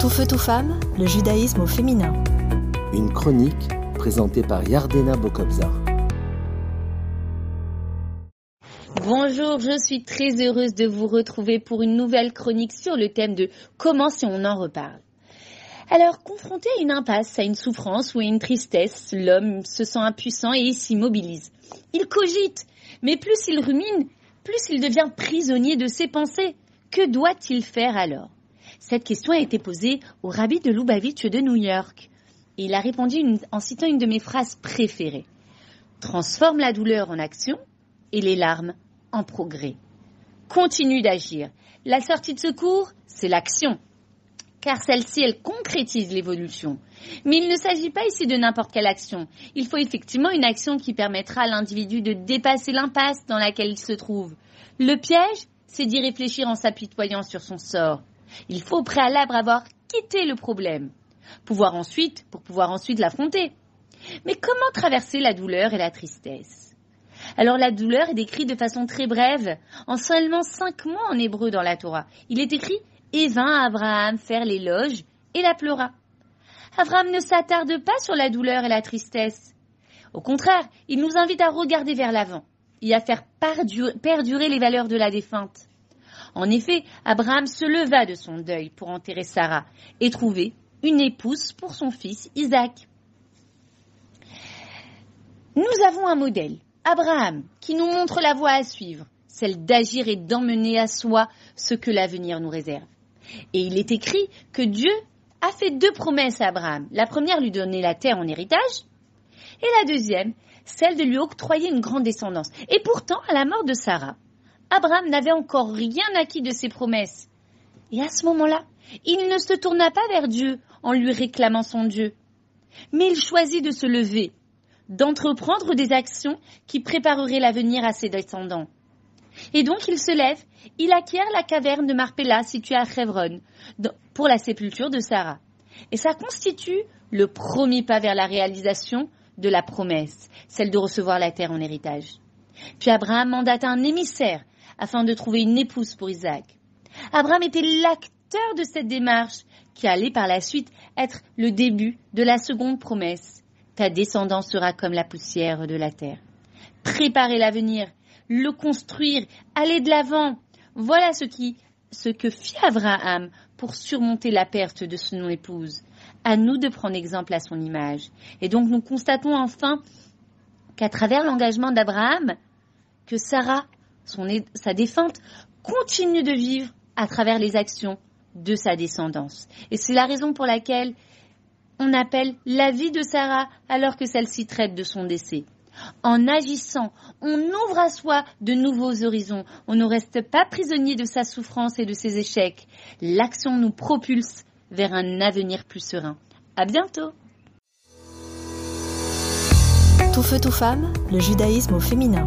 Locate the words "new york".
31.40-32.10